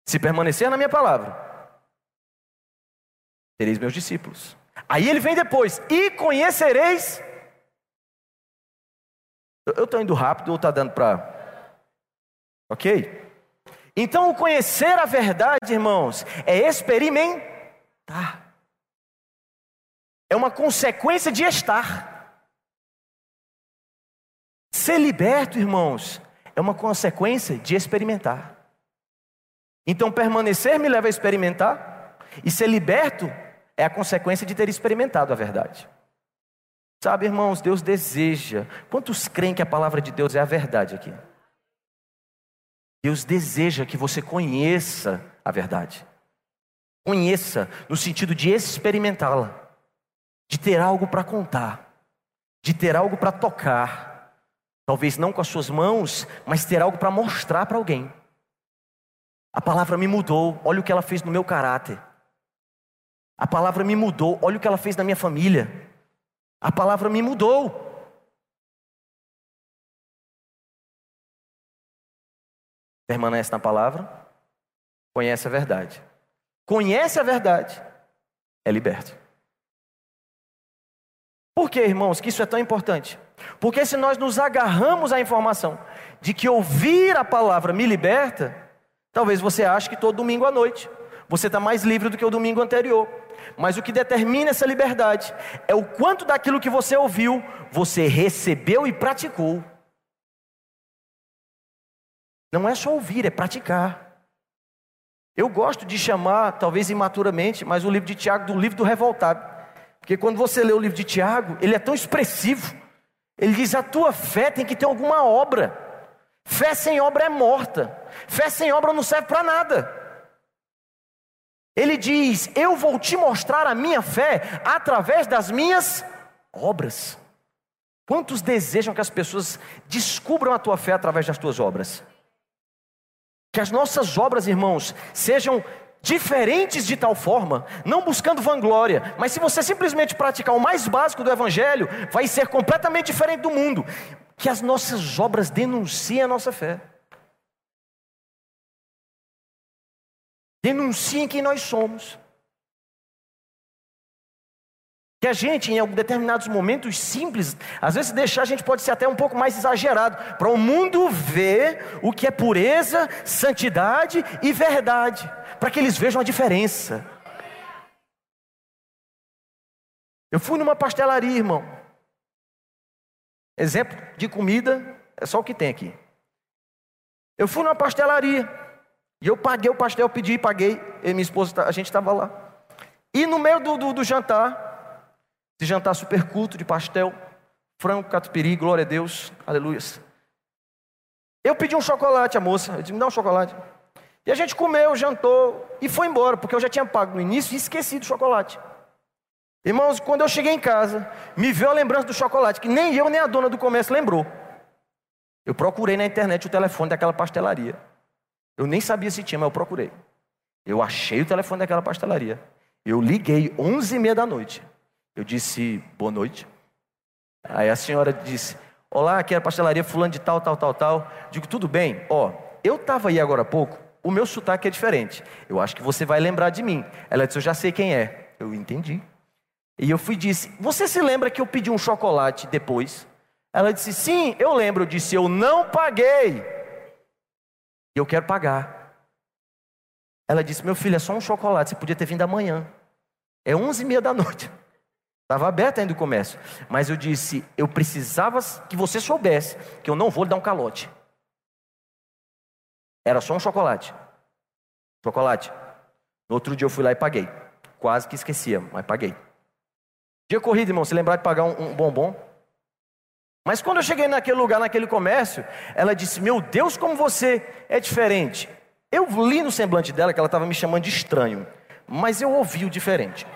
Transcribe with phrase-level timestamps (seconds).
[0.09, 1.37] Se permanecer na minha palavra,
[3.61, 4.57] sereis meus discípulos.
[4.89, 7.23] Aí ele vem depois, e conhecereis.
[9.77, 11.38] Eu estou indo rápido ou está dando para.
[12.69, 13.27] Ok?
[13.97, 18.55] Então o conhecer a verdade, irmãos, é experimentar.
[20.31, 22.19] É uma consequência de estar.
[24.73, 26.21] Ser liberto, irmãos,
[26.55, 28.57] é uma consequência de experimentar.
[29.87, 33.27] Então, permanecer me leva a experimentar, e ser liberto
[33.77, 35.89] é a consequência de ter experimentado a verdade.
[37.03, 38.67] Sabe, irmãos, Deus deseja.
[38.91, 41.15] Quantos creem que a palavra de Deus é a verdade aqui?
[43.02, 46.07] Deus deseja que você conheça a verdade.
[47.07, 49.71] Conheça no sentido de experimentá-la,
[50.49, 51.93] de ter algo para contar,
[52.62, 54.09] de ter algo para tocar
[54.88, 58.11] Talvez não com as suas mãos, mas ter algo para mostrar para alguém.
[59.52, 62.02] A palavra me mudou, olha o que ela fez no meu caráter.
[63.37, 65.90] A palavra me mudou, olha o que ela fez na minha família.
[66.59, 67.88] A palavra me mudou.
[73.09, 74.09] Permanece na palavra,
[75.12, 76.00] conhece a verdade.
[76.65, 77.83] Conhece a verdade,
[78.65, 79.17] é liberto.
[81.57, 83.19] Por que, irmãos, que isso é tão importante?
[83.59, 85.79] Porque se nós nos agarramos à informação
[86.21, 88.55] de que ouvir a palavra me liberta,
[89.12, 90.88] talvez você ache que todo domingo à noite
[91.29, 93.09] você está mais livre do que o domingo anterior.
[93.57, 95.35] Mas o que determina essa liberdade
[95.67, 99.62] é o quanto daquilo que você ouviu você recebeu e praticou.
[102.52, 104.09] Não é só ouvir, é praticar.
[105.37, 109.40] Eu gosto de chamar, talvez imaturamente, mas o livro de Tiago do livro do revoltado.
[110.00, 112.75] Porque quando você lê o livro de Tiago, ele é tão expressivo.
[113.38, 115.78] Ele diz: a tua fé tem que ter alguma obra.
[116.45, 117.97] Fé sem obra é morta.
[118.26, 119.99] Fé sem obra não serve para nada.
[121.76, 126.05] Ele diz: Eu vou te mostrar a minha fé através das minhas
[126.52, 127.17] obras.
[128.09, 132.02] Quantos desejam que as pessoas descubram a tua fé através das tuas obras?
[133.52, 135.64] Que as nossas obras, irmãos, sejam
[136.00, 141.25] diferentes de tal forma, não buscando vanglória, mas se você simplesmente praticar o mais básico
[141.25, 143.85] do Evangelho, vai ser completamente diferente do mundo.
[144.37, 146.81] Que as nossas obras denunciem a nossa fé.
[150.62, 152.19] Denunciem quem nós somos.
[155.21, 159.09] Que a gente, em determinados momentos simples, às vezes deixar a gente pode ser até
[159.09, 165.29] um pouco mais exagerado, para o mundo ver o que é pureza, santidade e verdade,
[165.59, 167.05] para que eles vejam a diferença.
[170.31, 171.65] Eu fui numa pastelaria, irmão.
[173.59, 175.93] Exemplo de comida, é só o que tem aqui.
[177.37, 178.49] Eu fui numa pastelaria.
[179.21, 180.81] E eu paguei o pastel, pedi paguei.
[181.03, 182.31] E minha esposa, a gente estava lá.
[183.13, 184.68] E no meio do, do, do jantar,
[185.59, 187.12] de jantar super culto de pastel,
[187.81, 189.79] frango, catupiry, glória a Deus, aleluia.
[191.45, 193.55] Eu pedi um chocolate, a moça, eu disse, me dá um chocolate.
[194.25, 197.55] E a gente comeu, jantou e foi embora, porque eu já tinha pago no início
[197.55, 198.59] e esqueci do chocolate.
[199.65, 203.09] Irmãos, quando eu cheguei em casa, me veio a lembrança do chocolate, que nem eu
[203.09, 204.27] nem a dona do comércio lembrou.
[205.45, 207.75] Eu procurei na internet o telefone daquela pastelaria.
[208.57, 209.91] Eu nem sabia se tinha, mas eu procurei.
[210.65, 212.38] Eu achei o telefone daquela pastelaria.
[212.85, 214.62] Eu liguei 11 e meia da noite.
[215.19, 216.47] Eu disse, boa noite.
[217.43, 218.57] Aí a senhora disse,
[218.89, 221.13] olá, aqui é a pastelaria fulano de tal, tal, tal, tal.
[221.33, 222.07] Digo, tudo bem?
[222.09, 222.33] Ó,
[222.63, 225.25] eu estava aí agora há pouco, o meu sotaque é diferente.
[225.49, 226.85] Eu acho que você vai lembrar de mim.
[227.11, 228.33] Ela disse, eu já sei quem é.
[228.39, 229.03] Eu entendi.
[229.77, 233.05] E eu fui e disse, você se lembra que eu pedi um chocolate depois?
[233.53, 234.85] Ela disse, sim, eu lembro.
[234.85, 236.45] Eu disse, eu não paguei.
[237.97, 238.95] E eu quero pagar.
[240.29, 242.65] Ela disse: Meu filho, é só um chocolate, você podia ter vindo amanhã.
[243.45, 244.49] É onze e meia da noite.
[245.29, 246.41] Estava aberto ainda o comércio.
[246.71, 250.41] Mas eu disse: Eu precisava que você soubesse que eu não vou lhe dar um
[250.41, 250.91] calote.
[253.07, 253.95] Era só um chocolate.
[255.05, 255.53] Chocolate.
[256.31, 257.29] No outro dia eu fui lá e paguei.
[257.79, 259.15] Quase que esquecia, mas paguei.
[260.31, 262.17] Dia corrido, irmão, se lembrar de pagar um, um bombom,
[263.47, 265.45] mas quando eu cheguei naquele lugar, naquele comércio,
[265.75, 268.49] ela disse: Meu Deus, como você é diferente.
[268.91, 271.47] Eu li no semblante dela que ela estava me chamando de estranho,
[271.87, 273.27] mas eu ouvi o diferente.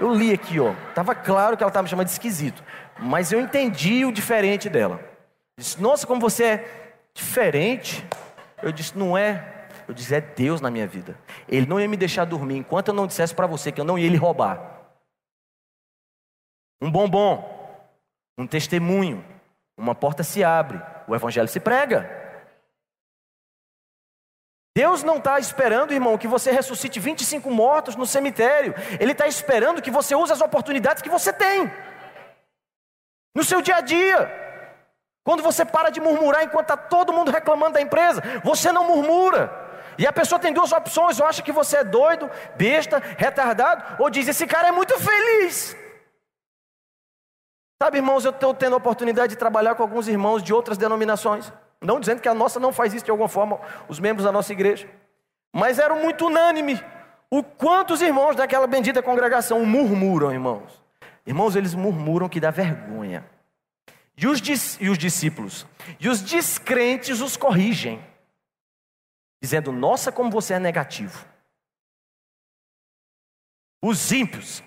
[0.00, 2.64] Eu li aqui, ó, estava claro que ela estava me chamando de esquisito,
[2.98, 4.98] mas eu entendi o diferente dela.
[5.58, 8.02] Disse: Nossa, como você é diferente.
[8.62, 9.68] Eu disse: Não é.
[9.86, 11.18] Eu disse: É Deus na minha vida.
[11.46, 13.98] Ele não ia me deixar dormir enquanto eu não dissesse para você que eu não
[13.98, 14.80] ia lhe roubar.
[16.80, 17.86] Um bombom,
[18.38, 19.22] um testemunho,
[19.76, 22.19] uma porta se abre, o evangelho se prega.
[24.76, 28.74] Deus não está esperando, irmão, que você ressuscite 25 mortos no cemitério.
[29.00, 31.70] Ele está esperando que você use as oportunidades que você tem.
[33.34, 34.30] No seu dia a dia.
[35.24, 39.68] Quando você para de murmurar enquanto está todo mundo reclamando da empresa, você não murmura.
[39.98, 44.08] E a pessoa tem duas opções: ou acha que você é doido, besta, retardado, ou
[44.08, 45.76] diz: esse cara é muito feliz.
[47.82, 51.52] Sabe, irmãos, eu estou tendo a oportunidade de trabalhar com alguns irmãos de outras denominações.
[51.80, 54.52] Não dizendo que a nossa não faz isso de alguma forma, os membros da nossa
[54.52, 54.88] igreja.
[55.52, 56.82] Mas era muito unânime
[57.30, 60.82] o quanto os irmãos daquela bendita congregação murmuram, irmãos.
[61.24, 63.24] Irmãos, eles murmuram que dá vergonha.
[64.16, 64.40] E os,
[64.80, 65.66] e os discípulos,
[65.98, 68.04] e os descrentes os corrigem,
[69.42, 71.24] dizendo: Nossa, como você é negativo.
[73.82, 74.62] Os ímpios,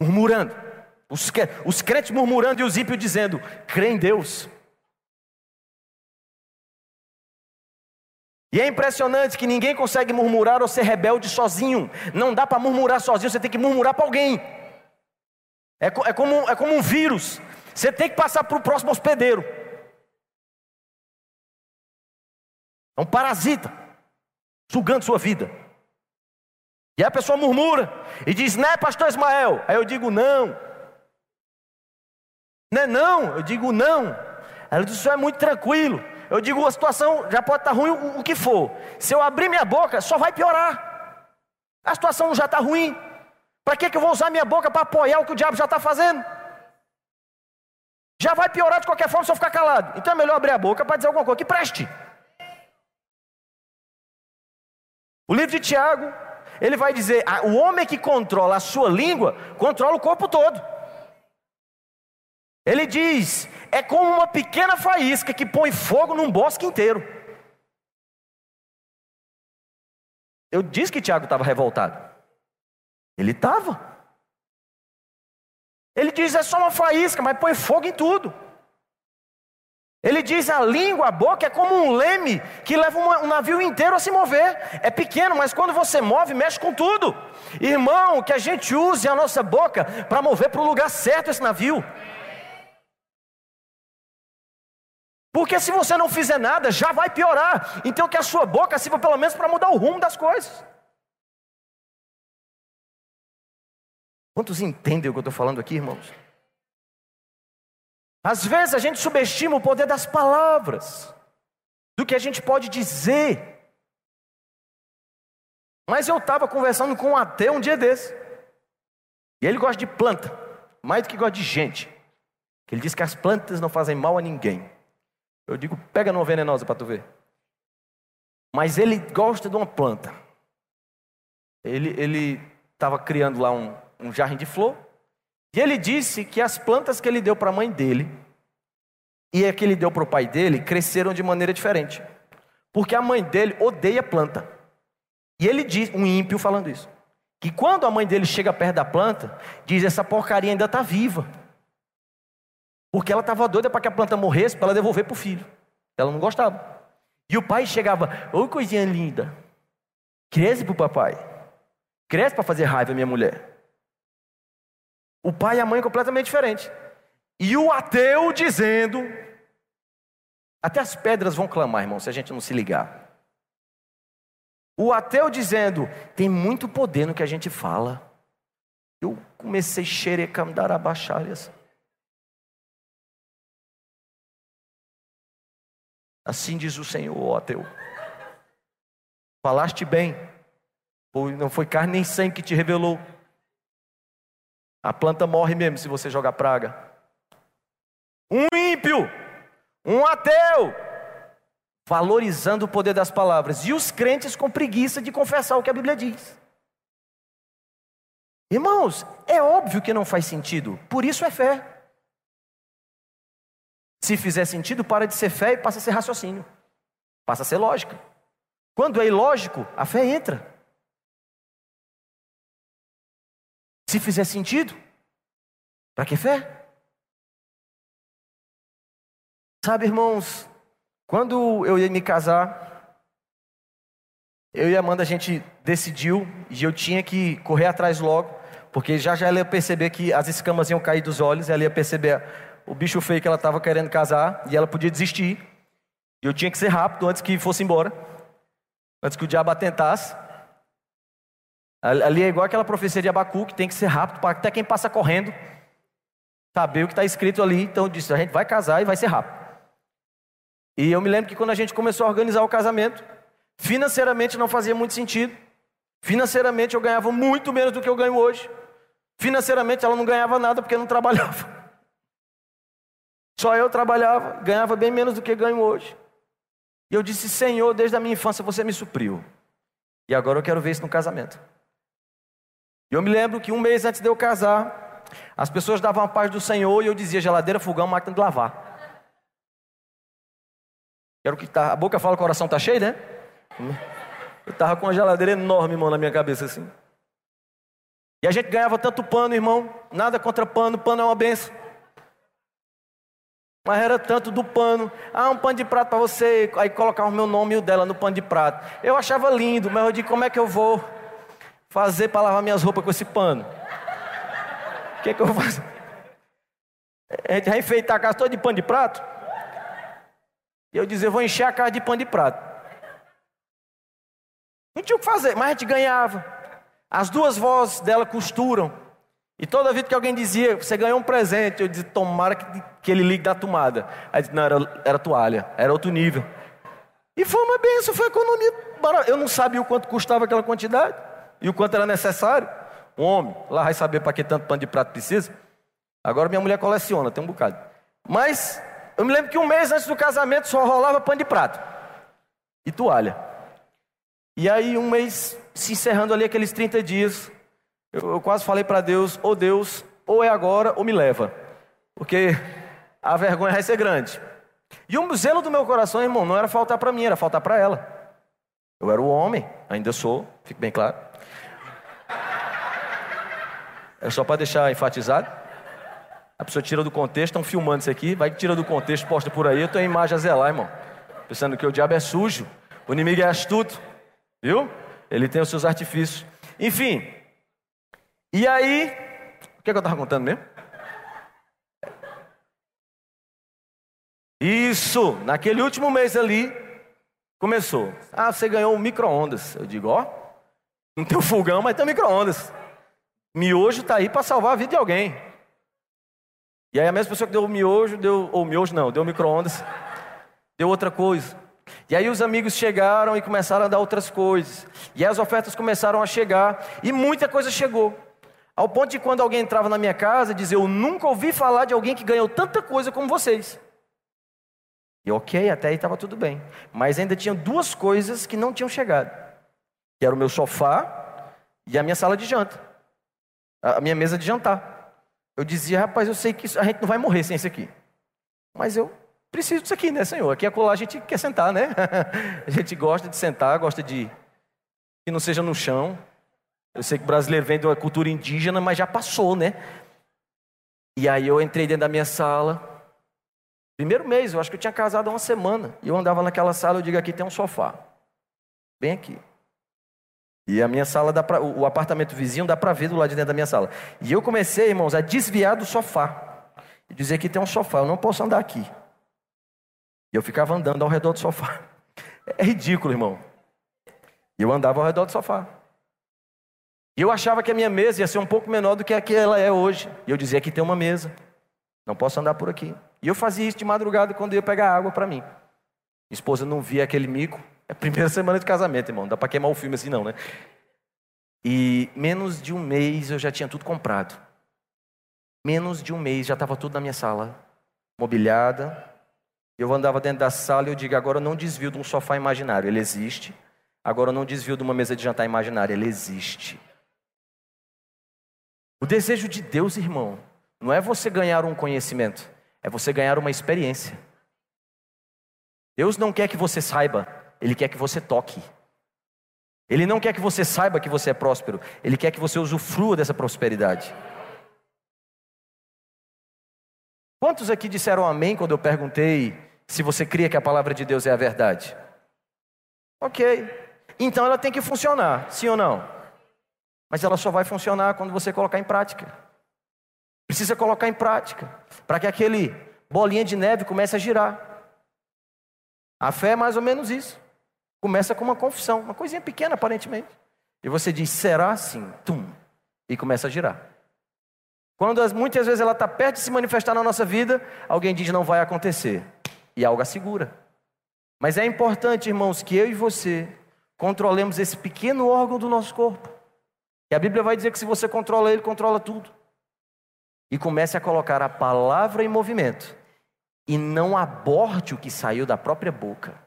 [0.00, 0.54] murmurando.
[1.08, 1.32] Os,
[1.64, 4.48] os crentes murmurando e os ímpios dizendo: crê em Deus.
[8.52, 11.90] E é impressionante que ninguém consegue murmurar ou ser rebelde sozinho.
[12.14, 14.38] Não dá para murmurar sozinho, você tem que murmurar para alguém.
[15.80, 17.40] É, é, como, é como um vírus.
[17.74, 19.44] Você tem que passar para o próximo hospedeiro.
[22.96, 23.70] É um parasita,
[24.70, 25.50] sugando sua vida.
[26.98, 27.92] E a pessoa murmura
[28.26, 29.62] e diz, né, pastor Ismael?
[29.68, 30.56] Aí eu digo, não.
[32.72, 34.16] Não é não, eu digo não.
[34.70, 36.02] Ela diz, isso é muito tranquilo.
[36.30, 38.70] Eu digo, a situação já pode estar ruim o, que for.
[38.98, 41.28] Se eu abrir minha boca, só vai piorar.
[41.84, 42.96] A situação já está ruim.
[43.64, 45.64] Para que, que eu vou usar minha boca para apoiar o que o diabo já
[45.64, 46.24] está fazendo?
[48.20, 49.98] Já vai piorar de qualquer forma se eu ficar calado.
[49.98, 51.88] Então é melhor abrir a boca para dizer alguma coisa que preste.
[55.28, 56.12] O livro de Tiago,
[56.60, 60.75] ele vai dizer: o homem que controla a sua língua, controla o corpo todo.
[62.66, 67.00] Ele diz: é como uma pequena faísca que põe fogo num bosque inteiro.
[70.50, 71.96] Eu disse que Tiago estava revoltado.
[73.16, 73.80] Ele estava.
[75.94, 78.34] Ele diz: é só uma faísca, mas põe fogo em tudo.
[80.02, 83.94] Ele diz: a língua, a boca é como um leme que leva um navio inteiro
[83.94, 84.80] a se mover.
[84.82, 87.14] É pequeno, mas quando você move, mexe com tudo.
[87.60, 91.42] Irmão, que a gente use a nossa boca para mover para o lugar certo esse
[91.42, 91.84] navio.
[95.36, 97.82] Porque se você não fizer nada, já vai piorar.
[97.84, 100.64] Então que a sua boca sirva pelo menos para mudar o rumo das coisas.
[104.34, 106.10] Quantos entendem o que eu estou falando aqui, irmãos?
[108.24, 111.14] Às vezes a gente subestima o poder das palavras,
[111.98, 113.60] do que a gente pode dizer.
[115.86, 118.10] Mas eu estava conversando com um ateu um dia desse,
[119.42, 120.32] e ele gosta de planta,
[120.82, 121.94] mais do que gosta de gente.
[122.72, 124.74] Ele diz que as plantas não fazem mal a ninguém.
[125.46, 127.04] Eu digo, pega numa venenosa para tu ver.
[128.54, 130.14] Mas ele gosta de uma planta.
[131.64, 132.40] Ele
[132.72, 134.76] estava criando lá um, um jardim de flor.
[135.54, 138.08] E ele disse que as plantas que ele deu para a mãe dele
[139.32, 142.02] e a que ele deu para o pai dele cresceram de maneira diferente.
[142.72, 144.48] Porque a mãe dele odeia planta.
[145.40, 146.88] E ele diz, um ímpio falando isso,
[147.40, 151.26] que quando a mãe dele chega perto da planta, diz: essa porcaria ainda está viva.
[152.96, 155.44] Porque ela estava doida para que a planta morresse, para ela devolver para o filho.
[155.98, 156.80] Ela não gostava.
[157.28, 159.36] E o pai chegava: Ô coisinha linda,
[160.30, 161.12] cresce para o papai.
[162.08, 163.54] Cresce para fazer raiva, minha mulher.
[165.22, 166.70] O pai e a mãe completamente diferentes.
[167.38, 169.02] E o ateu dizendo:
[170.62, 173.14] até as pedras vão clamar, irmão, se a gente não se ligar.
[174.74, 178.10] O ateu dizendo: tem muito poder no que a gente fala.
[179.02, 180.72] Eu comecei a xerecandar
[186.26, 187.64] Assim diz o Senhor, ó ateu.
[189.44, 190.16] Falaste bem,
[191.38, 192.98] não foi carne nem sangue que te revelou.
[194.82, 196.76] A planta morre mesmo se você jogar praga.
[198.28, 199.08] Um ímpio,
[199.84, 200.74] um ateu,
[201.88, 203.64] valorizando o poder das palavras.
[203.64, 206.36] E os crentes com preguiça de confessar o que a Bíblia diz.
[208.50, 211.75] Irmãos, é óbvio que não faz sentido, por isso é fé.
[214.06, 216.46] Se fizer sentido, para de ser fé e passa a ser raciocínio,
[217.26, 218.00] passa a ser lógica.
[218.72, 220.46] Quando é ilógico, a fé entra.
[223.90, 224.80] Se fizer sentido,
[225.92, 226.68] para que fé?
[229.64, 230.48] Sabe, irmãos,
[231.08, 233.02] quando eu ia me casar,
[234.54, 238.32] eu e a Amanda a gente decidiu e eu tinha que correr atrás logo,
[238.70, 241.70] porque já já ela ia perceber que as escamas iam cair dos olhos, ela ia
[241.70, 245.38] perceber o bicho feio que ela estava querendo casar e ela podia desistir.
[246.22, 247.92] E eu tinha que ser rápido antes que fosse embora,
[249.02, 250.16] antes que o diabo atentasse.
[251.82, 254.64] Ali é igual aquela profecia de Abacu, que tem que ser rápido, para até quem
[254.64, 255.32] passa correndo
[256.52, 257.62] saber o que está escrito ali.
[257.62, 259.36] Então disse, a gente vai casar e vai ser rápido.
[260.76, 263.04] E eu me lembro que quando a gente começou a organizar o casamento,
[263.58, 265.36] financeiramente não fazia muito sentido.
[266.02, 268.50] Financeiramente eu ganhava muito menos do que eu ganho hoje.
[269.18, 271.55] Financeiramente ela não ganhava nada porque não trabalhava.
[273.38, 275.96] Só eu trabalhava, ganhava bem menos do que ganho hoje.
[276.90, 279.22] E eu disse, Senhor, desde a minha infância você me supriu.
[280.08, 281.38] E agora eu quero ver isso no casamento.
[282.90, 285.04] E eu me lembro que um mês antes de eu casar,
[285.36, 288.64] as pessoas davam a paz do Senhor e eu dizia geladeira, fogão, máquina de lavar.
[291.24, 292.94] Quero que tá, a boca fala, o coração está cheio, né?
[294.46, 296.70] Eu estava com uma geladeira enorme, irmão, na minha cabeça assim.
[298.22, 299.68] E a gente ganhava tanto pano, irmão.
[299.90, 301.52] Nada contra pano, pano é uma benção.
[303.66, 304.90] Mas era tanto do pano.
[305.12, 306.50] Ah, um pano de prato para você.
[306.56, 308.64] Aí colocava o meu nome e o dela no pano de prato.
[308.80, 310.82] Eu achava lindo, mas eu digo, como é que eu vou
[311.68, 313.44] fazer para lavar minhas roupas com esse pano?
[314.98, 315.64] O que, é que eu vou fazer?
[317.28, 319.02] A gente vai enfeitar a casa toda de pano de prato?
[320.72, 322.40] E eu dizia, eu vou encher a casa de pano de prato.
[324.76, 326.24] Não tinha o que fazer, mas a gente ganhava.
[326.88, 328.72] As duas vozes dela costuram.
[329.38, 332.90] E toda vez que alguém dizia, você ganhou um presente, eu dizia, tomara que, que
[332.90, 333.86] ele ligue da tomada.
[334.12, 336.24] Aí disse, não, era, era toalha, era outro nível.
[337.16, 338.52] E foi uma benção, foi economia.
[339.06, 340.94] Eu não sabia o quanto custava aquela quantidade
[341.40, 342.48] e o quanto era necessário.
[342.96, 345.30] Um homem, lá vai saber para que tanto pano de prato precisa.
[346.02, 347.58] Agora minha mulher coleciona, tem um bocado.
[348.08, 348.62] Mas
[348.96, 351.60] eu me lembro que um mês antes do casamento só rolava pano de prato
[352.64, 353.16] e toalha.
[354.36, 357.30] E aí, um mês se encerrando ali aqueles 30 dias,
[357.96, 361.32] eu, eu quase falei para Deus: Ô oh Deus, ou é agora ou me leva,
[361.94, 362.36] porque
[363.02, 364.20] a vergonha vai ser grande.
[364.88, 367.56] E o zelo do meu coração, irmão, não era faltar para mim, era faltar para
[367.56, 367.96] ela.
[368.80, 370.94] Eu era o homem, ainda sou, fique bem claro.
[374.00, 375.26] É só para deixar enfatizado.
[376.38, 379.30] A pessoa tira do contexto, estão filmando isso aqui, vai que tira do contexto, posta
[379.30, 380.68] por aí, eu tenho a imagem a zelar, irmão.
[381.26, 382.46] Pensando que o diabo é sujo,
[382.86, 383.80] o inimigo é astuto,
[384.42, 384.70] viu?
[385.10, 386.26] Ele tem os seus artifícios.
[386.60, 387.02] Enfim,
[388.36, 388.88] e aí,
[389.58, 390.44] o que, é que eu estava contando mesmo?
[394.38, 396.52] Isso, naquele último mês ali,
[397.38, 397.94] começou.
[398.12, 399.56] Ah, você ganhou um micro-ondas.
[399.56, 400.06] Eu digo, ó,
[400.94, 402.52] não tem um fogão, mas tem um micro-ondas.
[403.34, 405.16] Miojo está aí para salvar a vida de alguém.
[406.74, 409.64] E aí a mesma pessoa que deu o miojo, deu, ou miojo não, deu micro-ondas,
[410.58, 411.34] deu outra coisa.
[411.88, 414.66] E aí os amigos chegaram e começaram a dar outras coisas.
[414.94, 418.05] E aí as ofertas começaram a chegar, e muita coisa chegou.
[418.56, 421.74] Ao ponto de quando alguém entrava na minha casa, dizer, eu nunca ouvi falar de
[421.74, 423.60] alguém que ganhou tanta coisa como vocês.
[425.04, 426.42] E ok, até aí estava tudo bem.
[426.72, 429.10] Mas ainda tinha duas coisas que não tinham chegado.
[430.00, 431.34] Que era o meu sofá
[431.66, 432.66] e a minha sala de janta
[433.74, 434.94] a minha mesa de jantar.
[435.36, 437.68] Eu dizia, rapaz, eu sei que a gente não vai morrer sem isso aqui.
[438.56, 438.90] Mas eu
[439.30, 440.30] preciso disso aqui, né, Senhor?
[440.30, 441.68] Aqui acolá a gente quer sentar, né?
[442.46, 444.10] a gente gosta de sentar, gosta de
[445.04, 445.98] que não seja no chão.
[446.76, 449.54] Eu sei que o brasileiro vem de uma cultura indígena, mas já passou, né?
[450.98, 452.76] E aí eu entrei dentro da minha sala.
[453.76, 455.76] Primeiro mês, eu acho que eu tinha casado há uma semana.
[455.82, 457.74] E eu andava naquela sala, eu digo, aqui tem um sofá.
[458.80, 459.18] Bem aqui.
[460.48, 463.16] E a minha sala dá pra, o apartamento vizinho dá para ver do lado de
[463.16, 463.68] dentro da minha sala.
[464.00, 466.52] E eu comecei, irmãos, a desviar do sofá.
[466.88, 468.60] E dizer que tem um sofá, eu não posso andar aqui.
[470.12, 471.60] E eu ficava andando ao redor do sofá.
[472.38, 473.20] É ridículo, irmão.
[474.36, 475.46] E eu andava ao redor do sofá.
[476.96, 479.00] E eu achava que a minha mesa ia ser um pouco menor do que a
[479.00, 479.88] que ela é hoje.
[480.06, 481.12] E eu dizia que tem uma mesa.
[481.86, 482.74] Não posso andar por aqui.
[483.02, 485.20] E eu fazia isso de madrugada quando ia pegar água para mim.
[485.20, 487.38] Minha esposa não via aquele mico.
[487.68, 489.04] É a primeira semana de casamento, irmão.
[489.04, 490.14] Não dá para queimar o filme assim, não, né?
[491.44, 494.18] E menos de um mês eu já tinha tudo comprado.
[495.46, 497.38] Menos de um mês já estava tudo na minha sala,
[498.00, 498.84] mobiliada.
[499.58, 502.16] Eu andava dentro da sala e eu digo: agora eu não desvio de um sofá
[502.16, 503.32] imaginário, ele existe.
[503.84, 506.58] Agora eu não desvio de uma mesa de jantar imaginária, ele existe.
[508.80, 510.18] O desejo de Deus, irmão,
[510.60, 512.30] não é você ganhar um conhecimento,
[512.62, 513.98] é você ganhar uma experiência.
[515.76, 517.06] Deus não quer que você saiba,
[517.40, 518.42] ele quer que você toque.
[519.68, 522.96] Ele não quer que você saiba que você é próspero, ele quer que você usufrua
[522.96, 523.94] dessa prosperidade.
[527.18, 529.36] Quantos aqui disseram amém quando eu perguntei
[529.66, 531.76] se você cria que a palavra de Deus é a verdade?
[533.00, 533.48] Ok.
[533.98, 535.95] Então ela tem que funcionar, sim ou não?
[536.88, 539.12] Mas ela só vai funcionar quando você colocar em prática.
[540.26, 541.48] Precisa colocar em prática,
[541.86, 542.54] para que aquele
[542.90, 544.40] bolinha de neve comece a girar.
[546.00, 547.20] A fé é mais ou menos isso.
[547.80, 550.08] Começa com uma confissão, uma coisinha pequena aparentemente.
[550.62, 551.92] E você diz, será assim?
[552.04, 552.26] Tum.
[552.88, 553.60] E começa a girar.
[554.76, 558.24] Quando muitas vezes ela está perto de se manifestar na nossa vida, alguém diz, não
[558.24, 559.04] vai acontecer.
[559.56, 560.36] E algo assegura.
[561.20, 563.28] Mas é importante, irmãos, que eu e você
[563.78, 566.15] controlemos esse pequeno órgão do nosso corpo.
[566.96, 569.14] E a Bíblia vai dizer que se você controla ele, controla tudo.
[570.30, 572.74] E comece a colocar a palavra em movimento.
[573.46, 576.18] E não aborte o que saiu da própria boca.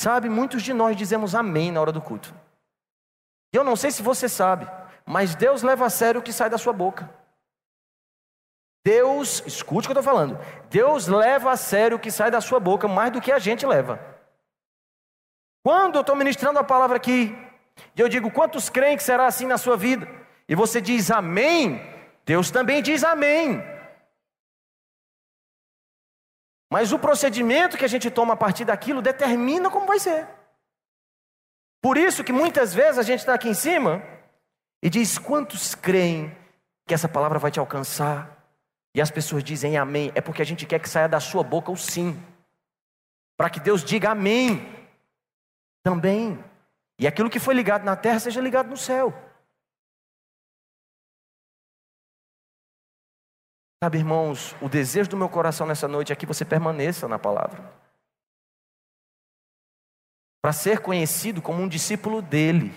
[0.00, 2.34] Sabe, muitos de nós dizemos amém na hora do culto.
[3.52, 4.66] Eu não sei se você sabe,
[5.04, 7.10] mas Deus leva a sério o que sai da sua boca.
[8.82, 10.38] Deus, escute o que eu estou falando.
[10.70, 13.66] Deus leva a sério o que sai da sua boca mais do que a gente
[13.66, 14.00] leva.
[15.62, 17.43] Quando eu estou ministrando a palavra aqui,
[17.96, 20.08] e eu digo, quantos creem que será assim na sua vida?
[20.48, 21.80] E você diz amém,
[22.24, 23.62] Deus também diz amém.
[26.70, 30.26] Mas o procedimento que a gente toma a partir daquilo determina como vai ser.
[31.80, 34.02] Por isso que muitas vezes a gente está aqui em cima
[34.82, 36.36] e diz: quantos creem
[36.86, 38.34] que essa palavra vai te alcançar?
[38.94, 40.10] E as pessoas dizem amém.
[40.14, 42.20] É porque a gente quer que saia da sua boca o sim.
[43.36, 44.66] Para que Deus diga amém.
[45.82, 46.42] Também.
[47.04, 49.12] E aquilo que foi ligado na terra seja ligado no céu.
[53.82, 57.70] Sabe, irmãos, o desejo do meu coração nessa noite é que você permaneça na palavra.
[60.40, 62.72] Para ser conhecido como um discípulo dele.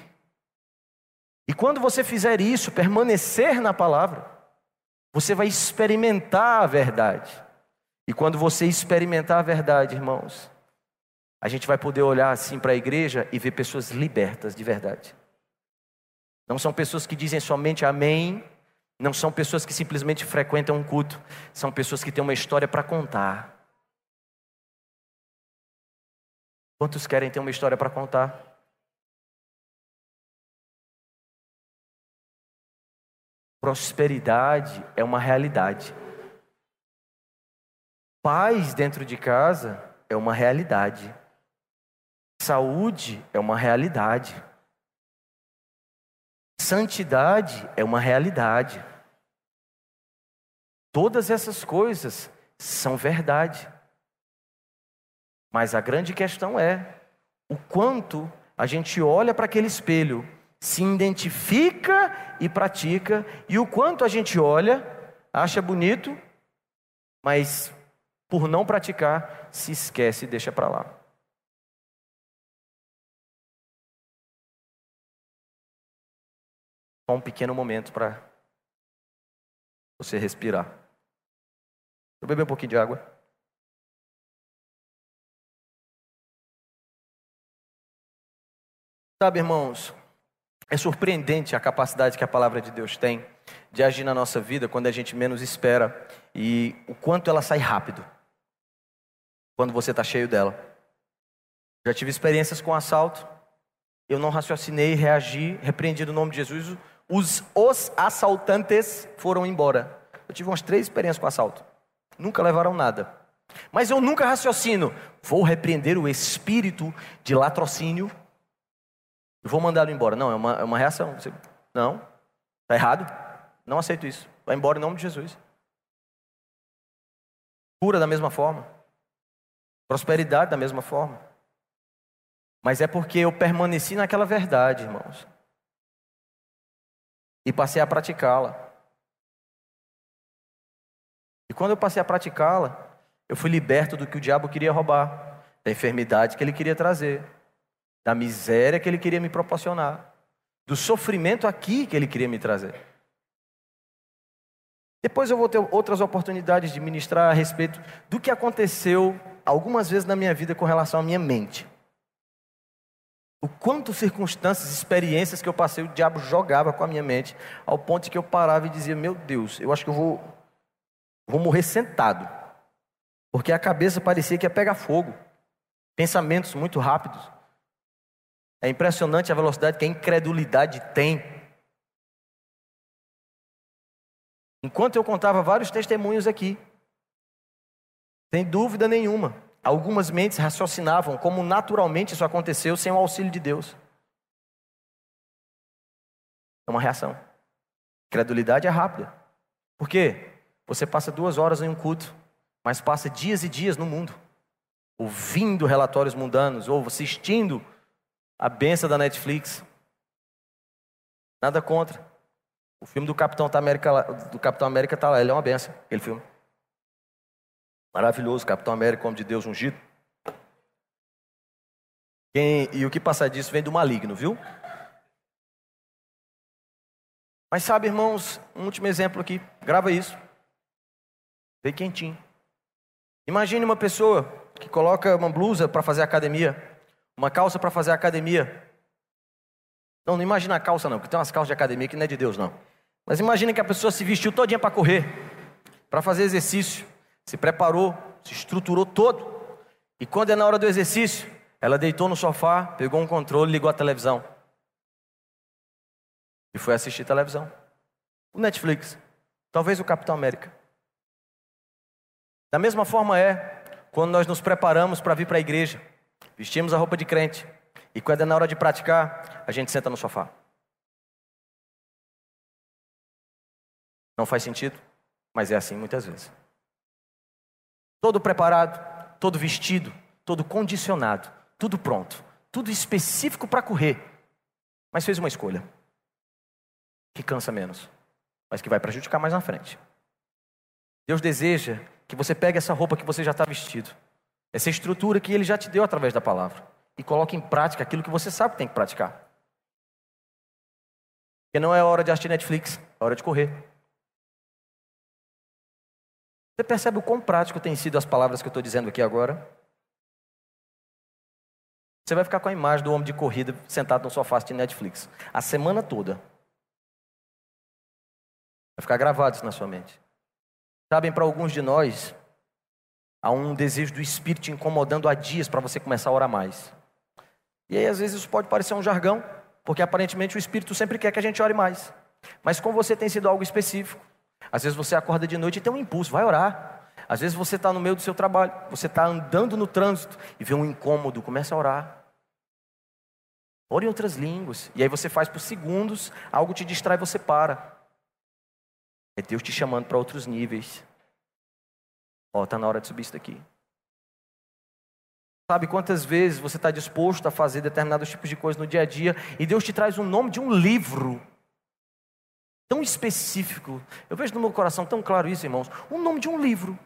[1.47, 4.29] E quando você fizer isso, permanecer na palavra,
[5.13, 7.31] você vai experimentar a verdade.
[8.05, 10.51] E quando você experimentar a verdade, irmãos,
[11.39, 15.15] a gente vai poder olhar assim para a igreja e ver pessoas libertas de verdade.
[16.47, 18.43] Não são pessoas que dizem somente amém,
[18.99, 21.21] não são pessoas que simplesmente frequentam um culto,
[21.53, 23.55] são pessoas que têm uma história para contar.
[26.79, 28.43] Quantos querem ter uma história para contar?
[33.59, 35.93] Prosperidade é uma realidade.
[38.23, 41.13] Paz dentro de casa é uma realidade.
[42.47, 44.33] Saúde é uma realidade.
[46.61, 48.81] Santidade é uma realidade.
[50.93, 53.69] Todas essas coisas são verdade.
[55.51, 57.01] Mas a grande questão é
[57.51, 60.25] o quanto a gente olha para aquele espelho,
[60.61, 64.85] se identifica e pratica, e o quanto a gente olha,
[65.33, 66.17] acha bonito,
[67.25, 67.73] mas
[68.29, 70.96] por não praticar, se esquece e deixa para lá.
[77.09, 78.21] Só um pequeno momento para
[79.97, 80.65] você respirar.
[82.21, 82.97] Vou beber um pouquinho de água.
[89.21, 89.95] Sabe, irmãos,
[90.69, 93.25] é surpreendente a capacidade que a palavra de Deus tem
[93.71, 97.57] de agir na nossa vida quando a gente menos espera e o quanto ela sai
[97.57, 98.05] rápido
[99.55, 100.55] quando você está cheio dela.
[101.85, 103.27] Já tive experiências com assalto,
[104.09, 106.77] eu não raciocinei, reagi, repreendi no nome de Jesus,
[107.09, 109.97] os, os assaltantes foram embora.
[110.27, 111.63] Eu tive umas três experiências com assalto.
[112.17, 113.15] Nunca levaram nada.
[113.71, 114.93] Mas eu nunca raciocino.
[115.23, 116.93] Vou repreender o espírito
[117.23, 118.11] de latrocínio.
[119.41, 120.15] Vou mandá-lo embora.
[120.15, 121.13] Não, é uma, é uma reação.
[121.13, 121.31] Você,
[121.73, 122.01] não,
[122.63, 123.05] está errado.
[123.65, 124.29] Não aceito isso.
[124.45, 125.37] Vai embora em nome de Jesus.
[127.81, 128.67] Cura da mesma forma.
[129.87, 131.21] Prosperidade da mesma forma.
[132.65, 135.25] Mas é porque eu permaneci naquela verdade, irmãos
[137.47, 138.59] e passei a praticá-la.
[141.49, 145.45] E quando eu passei a praticá-la, eu fui liberto do que o diabo queria roubar,
[145.63, 147.23] da enfermidade que ele queria trazer,
[148.05, 150.13] da miséria que ele queria me proporcionar,
[150.67, 152.75] do sofrimento aqui que ele queria me trazer.
[155.01, 160.03] Depois eu vou ter outras oportunidades de ministrar a respeito do que aconteceu algumas vezes
[160.03, 161.65] na minha vida com relação à minha mente.
[163.41, 167.77] O quanto circunstâncias, experiências que eu passei, o diabo jogava com a minha mente, ao
[167.77, 170.19] ponto de que eu parava e dizia: Meu Deus, eu acho que eu vou,
[171.27, 172.27] vou morrer sentado.
[173.31, 175.13] Porque a cabeça parecia que ia pegar fogo.
[175.95, 177.31] Pensamentos muito rápidos.
[178.61, 181.21] É impressionante a velocidade que a incredulidade tem.
[184.63, 186.57] Enquanto eu contava vários testemunhos aqui,
[188.33, 193.75] sem dúvida nenhuma, Algumas mentes raciocinavam como naturalmente isso aconteceu sem o auxílio de Deus.
[196.65, 197.19] É uma reação.
[198.09, 199.13] Credulidade é rápida.
[199.77, 200.31] Por quê?
[200.67, 202.15] Você passa duas horas em um culto,
[202.63, 204.17] mas passa dias e dias no mundo,
[204.97, 207.61] ouvindo relatórios mundanos, ou assistindo
[208.39, 209.65] a benção da Netflix.
[211.43, 212.09] Nada contra.
[212.79, 214.01] O filme do Capitão América,
[214.31, 216.21] do Capitão América tá lá, ele é uma benção, aquele filme.
[217.93, 219.77] Maravilhoso, Capitão América, homem de Deus ungido.
[222.33, 224.37] Quem, e o que passa disso vem do maligno, viu?
[227.51, 230.17] Mas sabe, irmãos, um último exemplo aqui, grava isso.
[231.63, 232.17] Bem quentinho.
[233.27, 234.23] Imagine uma pessoa
[234.59, 236.55] que coloca uma blusa para fazer academia,
[237.17, 238.63] uma calça para fazer academia.
[240.05, 242.07] Não, não imagina a calça não, porque tem umas calças de academia que não é
[242.07, 242.53] de Deus não.
[243.05, 245.05] Mas imagine que a pessoa se vestiu todinha para correr,
[245.89, 246.85] para fazer exercício
[247.27, 249.35] se preparou, se estruturou todo.
[249.99, 253.69] E quando é na hora do exercício, ela deitou no sofá, pegou um controle, ligou
[253.69, 254.23] a televisão.
[256.53, 257.51] E foi assistir televisão.
[258.33, 258.97] O Netflix,
[259.51, 260.55] talvez o Capitão América.
[262.51, 263.61] Da mesma forma é
[263.91, 265.81] quando nós nos preparamos para vir para a igreja,
[266.37, 267.45] vestimos a roupa de crente,
[267.93, 270.31] e quando é na hora de praticar, a gente senta no sofá.
[274.17, 274.79] Não faz sentido,
[275.33, 276.31] mas é assim muitas vezes
[278.01, 284.03] todo preparado, todo vestido, todo condicionado, tudo pronto, tudo específico para correr.
[284.91, 285.63] mas fez uma escolha
[287.13, 287.89] que cansa menos,
[288.49, 289.77] mas que vai prejudicar mais na frente.
[291.07, 293.89] Deus deseja que você pegue essa roupa que você já está vestido,
[294.53, 296.65] essa estrutura que Ele já te deu através da palavra,
[296.97, 299.27] e coloque em prática aquilo que você sabe que tem que praticar.
[301.47, 303.51] Porque não é hora de assistir Netflix, é hora de correr.
[306.57, 309.47] Você percebe o quão prático tem sido as palavras que eu estou dizendo aqui agora?
[312.03, 315.07] Você vai ficar com a imagem do homem de corrida sentado no sofá de Netflix
[315.31, 316.15] a semana toda.
[318.75, 320.01] Vai ficar gravado isso na sua mente.
[320.91, 322.15] Sabem, para alguns de nós,
[323.21, 326.73] há um desejo do Espírito incomodando há dias para você começar a orar mais.
[327.69, 329.23] E aí, às vezes, isso pode parecer um jargão,
[329.63, 331.93] porque aparentemente o Espírito sempre quer que a gente ore mais.
[332.41, 334.06] Mas com você tem sido algo específico.
[334.51, 336.91] Às vezes você acorda de noite e tem um impulso, vai orar.
[337.07, 340.43] Às vezes você está no meio do seu trabalho, você está andando no trânsito e
[340.43, 342.05] vê um incômodo, começa a orar.
[343.69, 344.71] Ore em outras línguas.
[344.75, 347.77] E aí você faz por segundos, algo te distrai, você para.
[349.17, 350.83] É Deus te chamando para outros níveis.
[352.33, 353.41] Ó, está na hora de subir isso daqui.
[355.49, 358.85] Sabe quantas vezes você está disposto a fazer determinados tipos de coisas no dia a
[358.85, 361.21] dia e Deus te traz o nome de um livro
[362.67, 363.81] tão específico.
[364.09, 365.69] Eu vejo no meu coração tão claro isso, irmãos.
[365.89, 366.77] O nome de um livro.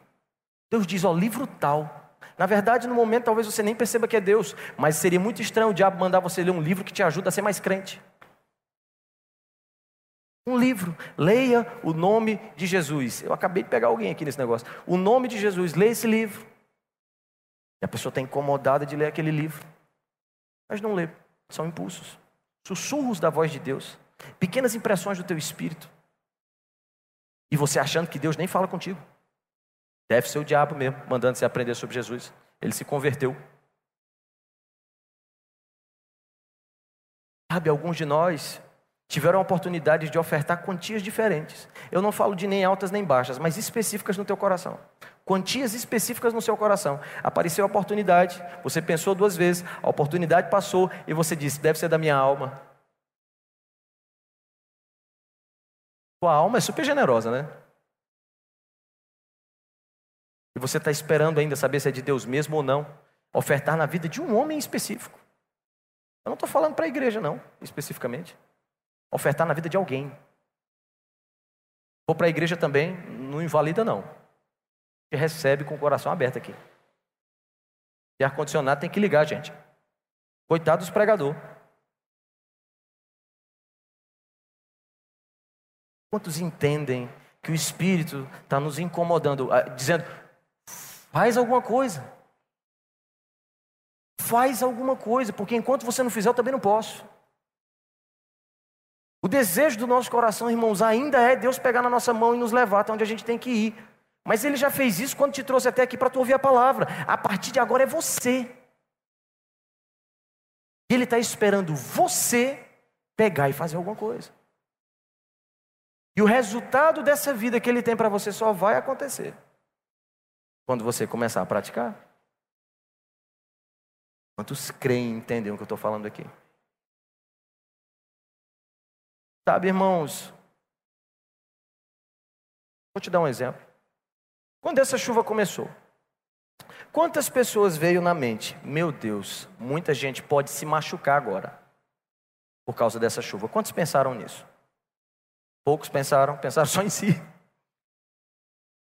[0.69, 2.17] Deus diz, ó, livro tal.
[2.37, 5.69] Na verdade, no momento talvez você nem perceba que é Deus, mas seria muito estranho
[5.69, 8.01] o diabo mandar você ler um livro que te ajuda a ser mais crente.
[10.47, 13.21] Um livro, leia o nome de Jesus.
[13.21, 14.67] Eu acabei de pegar alguém aqui nesse negócio.
[14.87, 16.45] O nome de Jesus, leia esse livro.
[17.81, 19.65] E a pessoa está incomodada de ler aquele livro,
[20.69, 21.09] mas não lê,
[21.49, 22.17] são impulsos,
[22.65, 23.97] sussurros da voz de Deus,
[24.39, 25.89] pequenas impressões do teu espírito.
[27.51, 28.99] E você achando que Deus nem fala contigo.
[30.09, 32.33] Deve ser o diabo mesmo, mandando você aprender sobre Jesus.
[32.61, 33.35] Ele se converteu.
[37.51, 38.61] Sabe, alguns de nós
[39.11, 41.67] tiveram a oportunidade de ofertar quantias diferentes.
[41.91, 44.79] Eu não falo de nem altas nem baixas, mas específicas no teu coração.
[45.25, 46.97] Quantias específicas no seu coração.
[47.21, 51.89] Apareceu a oportunidade, você pensou duas vezes, a oportunidade passou e você disse: deve ser
[51.89, 52.70] da minha alma.
[56.21, 57.49] Tua alma é super generosa, né?
[60.55, 62.85] E você está esperando ainda saber se é de Deus mesmo ou não,
[63.33, 65.19] ofertar na vida de um homem específico.
[66.23, 68.37] Eu não estou falando para a igreja, não, especificamente.
[69.11, 70.15] Ofertar na vida de alguém.
[72.07, 74.03] Ou para a igreja também, não invalida, não.
[75.09, 76.53] Que recebe com o coração aberto aqui.
[78.19, 79.51] E ar-condicionado tem que ligar, gente.
[80.47, 81.50] Coitado dos pregadores.
[86.11, 87.09] Quantos entendem
[87.41, 90.03] que o Espírito está nos incomodando, ah, dizendo:
[91.11, 92.03] Faz alguma coisa.
[94.19, 97.05] Faz alguma coisa, porque enquanto você não fizer, eu também não posso.
[99.23, 102.51] O desejo do nosso coração, irmãos, ainda é Deus pegar na nossa mão e nos
[102.51, 103.87] levar até onde a gente tem que ir.
[104.25, 106.87] Mas Ele já fez isso quando te trouxe até aqui para tu ouvir a palavra.
[107.07, 108.53] A partir de agora é você.
[110.89, 112.61] E Ele está esperando você
[113.15, 114.40] pegar e fazer alguma coisa.
[116.15, 119.33] E o resultado dessa vida que Ele tem para você só vai acontecer
[120.65, 121.95] quando você começar a praticar.
[124.35, 126.23] Quantos creem entendem o que eu estou falando aqui?
[129.47, 130.33] Sabe, irmãos,
[132.93, 133.61] vou te dar um exemplo.
[134.61, 135.69] Quando essa chuva começou,
[136.91, 138.55] quantas pessoas veio na mente?
[138.63, 141.59] Meu Deus, muita gente pode se machucar agora
[142.65, 143.49] por causa dessa chuva.
[143.49, 144.47] Quantos pensaram nisso?
[145.63, 147.21] Poucos pensaram, pensaram só em si.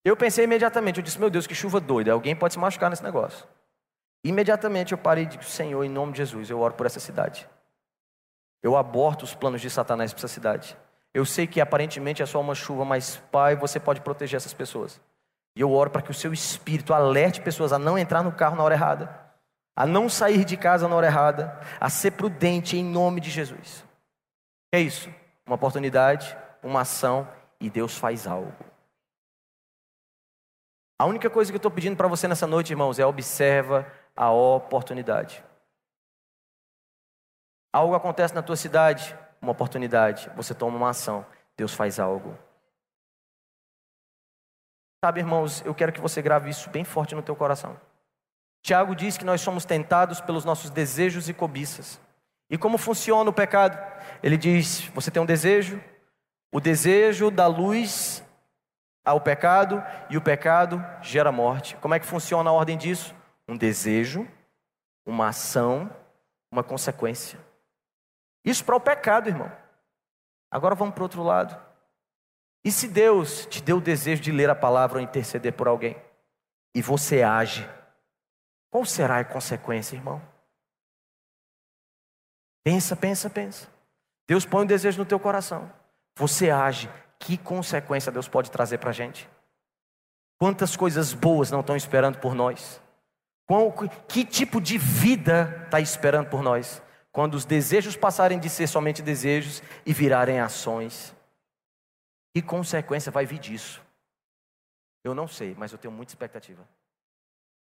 [0.04, 3.02] Eu pensei imediatamente, eu disse, meu Deus, que chuva doida, alguém pode se machucar nesse
[3.02, 3.46] negócio.
[4.24, 7.48] Imediatamente eu parei e disse, Senhor, em nome de Jesus, eu oro por essa cidade.
[8.62, 10.76] Eu aborto os planos de Satanás para essa cidade.
[11.14, 15.00] Eu sei que aparentemente é só uma chuva, mas Pai, você pode proteger essas pessoas.
[15.56, 18.56] E eu oro para que o seu espírito alerte pessoas a não entrar no carro
[18.56, 19.18] na hora errada,
[19.74, 23.84] a não sair de casa na hora errada, a ser prudente em nome de Jesus.
[24.72, 25.08] É isso.
[25.46, 26.36] Uma oportunidade,
[26.66, 27.28] uma ação
[27.60, 28.52] e Deus faz algo.
[30.98, 33.86] A única coisa que eu estou pedindo para você nessa noite, irmãos, é observa
[34.16, 35.44] a oportunidade.
[37.72, 42.36] Algo acontece na tua cidade, uma oportunidade, você toma uma ação, Deus faz algo.
[45.04, 47.78] Sabe, irmãos, eu quero que você grave isso bem forte no teu coração.
[48.62, 52.00] Tiago diz que nós somos tentados pelos nossos desejos e cobiças.
[52.48, 53.78] E como funciona o pecado?
[54.22, 55.80] Ele diz: você tem um desejo,
[56.52, 58.24] o desejo da luz
[59.04, 61.76] ao pecado e o pecado gera morte.
[61.76, 63.14] Como é que funciona a ordem disso?
[63.46, 64.26] Um desejo,
[65.04, 65.90] uma ação,
[66.50, 67.38] uma consequência.
[68.44, 69.50] Isso para o pecado, irmão.
[70.50, 71.60] Agora vamos para o outro lado.
[72.64, 75.96] E se Deus te deu o desejo de ler a palavra ou interceder por alguém,
[76.74, 77.68] e você age,
[78.70, 80.20] qual será a consequência, irmão?
[82.64, 83.68] Pensa, pensa, pensa.
[84.26, 85.70] Deus põe um desejo no teu coração.
[86.16, 86.90] Você age.
[87.18, 89.28] Que consequência Deus pode trazer para a gente?
[90.38, 92.80] Quantas coisas boas não estão esperando por nós?
[93.46, 93.72] Qual,
[94.08, 96.82] que tipo de vida está esperando por nós?
[97.12, 101.14] Quando os desejos passarem de ser somente desejos e virarem ações.
[102.34, 103.82] Que consequência vai vir disso?
[105.02, 106.68] Eu não sei, mas eu tenho muita expectativa.